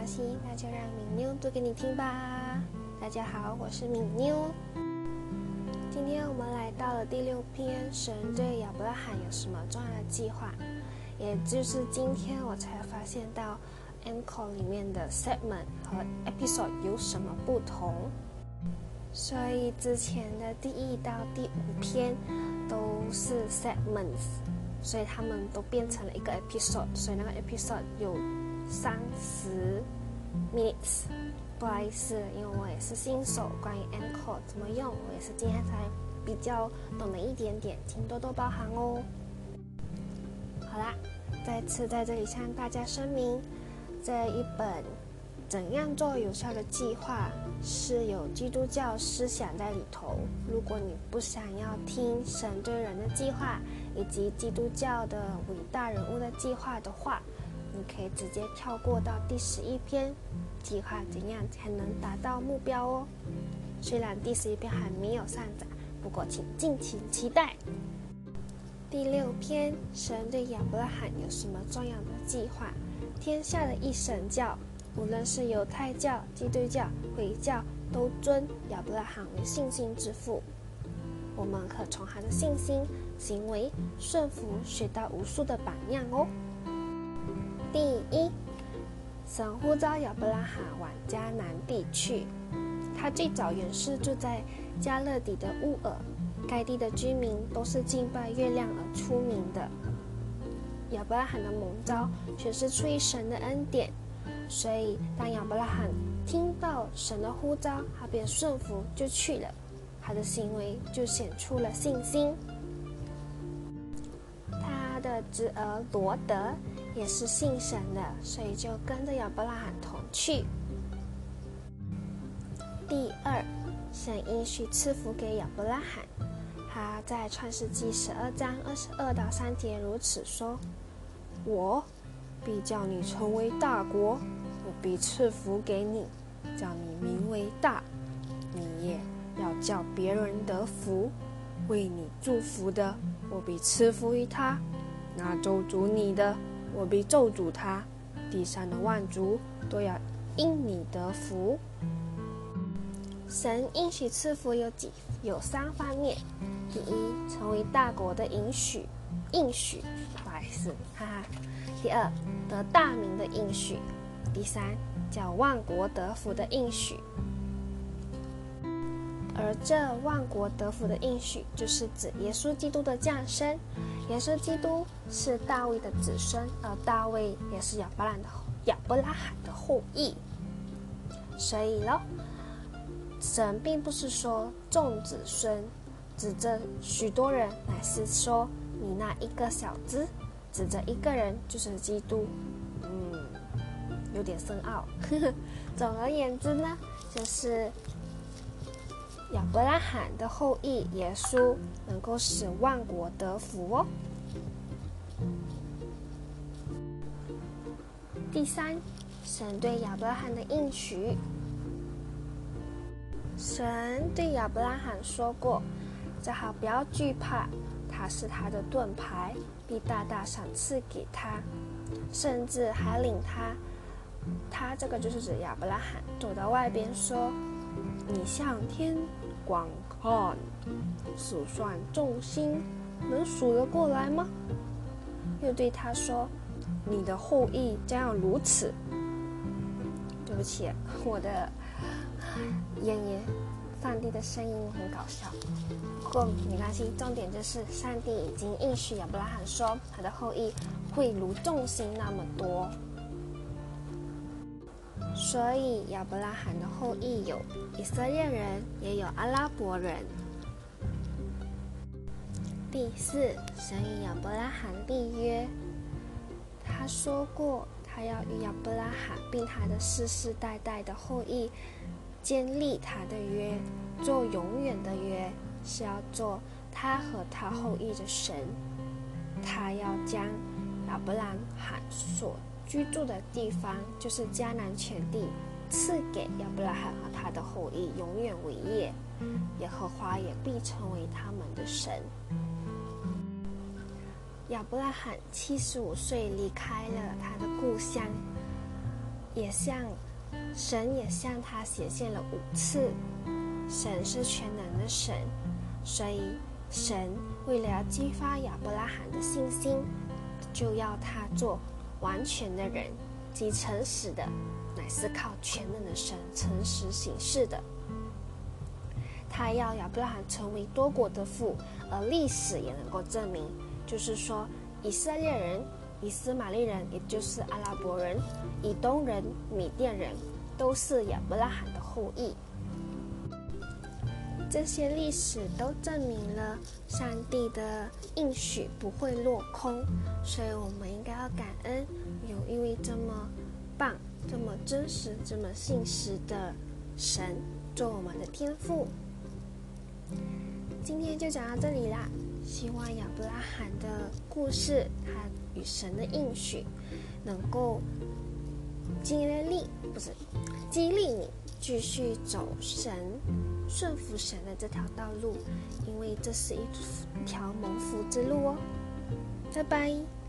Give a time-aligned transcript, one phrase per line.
[0.00, 2.58] 那就让敏妞读给你听吧。
[2.98, 4.50] 大家好，我是敏妞。
[5.90, 10.54] 今天我们来到了第六篇，神对亚伯拉罕有什么重要的计划？
[11.18, 13.58] 也就是今天我才发现到
[14.06, 17.94] Encore 里面的 segment 和 episode 有什么不同。
[19.12, 22.16] 所以之前的第一到第五篇
[22.66, 24.40] 都是 segments，
[24.82, 28.16] 所以他们都变成了一个 episode，所以那个 episode 有。
[28.70, 29.82] 三十
[30.54, 31.06] minutes，
[31.58, 35.72] 不好意思，因为我也是新手，关于 encore 怎么用，我也是今天才
[36.24, 39.02] 比较懂了一点点，请多多包涵哦。
[40.70, 40.94] 好啦，
[41.44, 43.42] 再次在这里向大家声明，
[44.04, 44.68] 这一本
[45.48, 47.28] 《怎样做有效的计划》
[47.66, 50.16] 是有基督教思想在里头。
[50.48, 53.60] 如果你不想要听神对人的计划，
[53.96, 57.20] 以及基督教的伟大人物的计划的话，
[57.72, 60.14] 你可以直接跳过到第十一篇，
[60.62, 63.06] 计划怎样才能达到目标哦。
[63.80, 65.66] 虽然第十一篇还没有上载，
[66.02, 67.54] 不过请敬请期待。
[68.90, 72.72] 第六篇，神对亚伯拉罕有什么重要的计划？
[73.20, 74.58] 天下的一神教，
[74.96, 80.42] 无论是犹太教、基督教、回教，都尊亚伯拉罕为信心之父。
[81.36, 82.82] 我们可从他的信心、
[83.16, 86.26] 行为、顺服学到无数的榜样哦。
[89.30, 92.26] 神呼召亚伯拉罕往迦南地去。
[92.98, 94.42] 他最早原是住在
[94.80, 95.96] 加勒底的乌尔，
[96.48, 99.68] 该地的居民都是敬拜月亮而出名的。
[100.90, 103.92] 亚伯拉罕的蒙召全是出于神的恩典，
[104.48, 105.88] 所以当亚伯拉罕
[106.26, 109.48] 听到神的呼召，他便顺服就去了。
[110.02, 112.34] 他的行为就显出了信心。
[114.50, 116.34] 他的侄儿罗德。
[116.94, 120.44] 也是信神的，所以就跟着亚伯拉罕同去。
[122.88, 123.44] 第二，
[123.92, 126.04] 神应许赐福给亚伯拉罕，
[126.72, 130.58] 他在创世纪十二章二十二到三节如此说
[131.46, 131.84] ：“我
[132.44, 134.18] 必叫你成为大国，
[134.66, 136.06] 我必赐福给你，
[136.56, 137.80] 叫你名为大，
[138.52, 139.00] 你也
[139.40, 141.10] 要叫别人得福。
[141.68, 142.92] 为你祝福的，
[143.30, 144.56] 我必赐福于他；
[145.16, 146.36] 那咒诅你的。”
[146.74, 147.82] 我必咒诅他，
[148.30, 149.38] 地上的万族
[149.68, 149.98] 都要
[150.36, 151.58] 因你得福。
[153.28, 154.90] 神应许赐福有几
[155.22, 156.16] 有三方面：
[156.72, 158.86] 第一，成为大国的应许，
[159.32, 159.82] 应许，
[160.22, 161.22] 不好意思，哈哈；
[161.82, 162.10] 第二，
[162.48, 163.76] 得大名的应许；
[164.34, 164.76] 第三，
[165.10, 166.96] 叫万国得福的应许。
[169.42, 173.58] 而这万国得福的应许，就是指耶稣基督的降生。
[174.08, 178.28] 耶稣基督是大卫的子孙，而大卫也是亚伯兰的
[178.66, 180.14] 亚伯拉罕的后裔。
[181.38, 182.00] 所以咯，
[183.20, 185.62] 神并不是说众子孙，
[186.16, 188.48] 指着许多人，乃是说
[188.80, 190.06] 你那一个小子，
[190.52, 192.26] 指着一个人就是基督。
[192.82, 193.12] 嗯，
[194.12, 194.84] 有点深奥。
[195.76, 196.76] 总而言之呢，
[197.14, 197.70] 就是
[199.32, 201.56] 亚伯拉罕的后裔耶稣。
[201.88, 203.86] 能够使万国得福哦。
[208.32, 208.80] 第三，
[209.24, 211.16] 神对亚伯拉罕的应许。
[213.36, 215.60] 神对亚伯拉罕说过
[216.22, 217.48] ：“最好不要惧怕，
[217.90, 219.34] 他是他的盾牌，
[219.66, 221.42] 必大大赏赐给他，
[222.12, 223.52] 甚至还领他。
[224.48, 227.32] 他这个就是指亚伯拉罕，走到外边说
[228.06, 228.96] ：‘你向天
[229.44, 229.68] 广
[230.02, 230.36] 看。’”
[231.16, 232.62] 数算众星，
[233.10, 234.26] 能数得过来吗？
[235.42, 236.28] 又对他说
[236.84, 238.72] ：“你的后裔将要如此。”
[240.26, 240.70] 对不起，
[241.04, 241.50] 我的
[242.82, 243.20] 咽咽，
[243.82, 245.26] 上帝的声音很搞笑。
[246.02, 250.52] 不过没关系，重点就是上帝已经应许亚伯拉罕说，他的后裔
[250.94, 252.68] 会如众星那么多。
[255.30, 257.40] 所以亚伯拉罕的后裔有
[257.78, 260.04] 以色列人，也有阿拉伯人。
[262.68, 265.46] 第四，神与亚伯拉罕立约。
[266.64, 271.48] 他说过，他要与亚伯拉罕并他的世世代代的后裔
[272.20, 273.56] 建立他的约，
[274.02, 275.30] 做永远的约，
[275.64, 276.40] 是要做
[276.72, 278.34] 他和他后裔的神。
[279.40, 280.26] 他要将
[280.88, 282.34] 亚伯拉罕所
[282.70, 285.24] 居住的地方，就是迦南全地，
[285.68, 288.92] 赐给亚伯拉罕和他的后裔，永远为业。
[289.58, 292.00] 耶和华也必成为他们的神。
[294.50, 298.04] 亚伯拉罕七十五岁离开了他的故乡，
[299.34, 299.76] 也向
[300.54, 302.88] 神也向他显现了五次。
[303.68, 305.16] 神是全能的神，
[305.82, 306.20] 所以
[306.70, 307.10] 神
[307.48, 309.76] 为了要激发亚伯拉罕的信心，
[310.52, 311.58] 就要他做
[312.00, 312.86] 完全的人，
[313.32, 314.26] 即诚实的，
[314.76, 317.62] 乃是靠全能的神诚实行事的。
[319.28, 321.56] 他要亚伯拉罕成为多国的父，
[321.90, 323.44] 而历史也能够证明，
[323.86, 324.46] 就是说
[324.82, 325.64] 以色列人、
[326.00, 328.18] 以斯玛利人，也就是阿拉伯人、
[328.62, 329.22] 以东人、
[329.54, 330.16] 米甸人，
[330.58, 332.34] 都是亚伯拉罕的后裔。
[334.50, 336.58] 这些历史都证明了
[336.88, 339.84] 上帝的应许不会落空，
[340.24, 341.86] 所以我们应该要感恩
[342.28, 343.30] 有一位这么
[343.78, 343.94] 棒、
[344.28, 346.52] 这么真实、这么信实的
[346.96, 347.36] 神
[347.76, 348.88] 做我们的天父。
[350.82, 352.10] 今天就讲到这里啦，
[352.42, 355.12] 希望亚伯拉罕的故事，他
[355.54, 356.66] 与神的应许，
[357.24, 357.80] 能够
[359.02, 360.10] 激励不是
[360.70, 361.28] 激励你
[361.60, 362.92] 继续走神。
[363.68, 365.36] 顺服神的这条道路，
[365.86, 366.58] 因为这是一
[367.24, 368.56] 条蒙福之路哦。
[369.54, 370.19] 拜拜。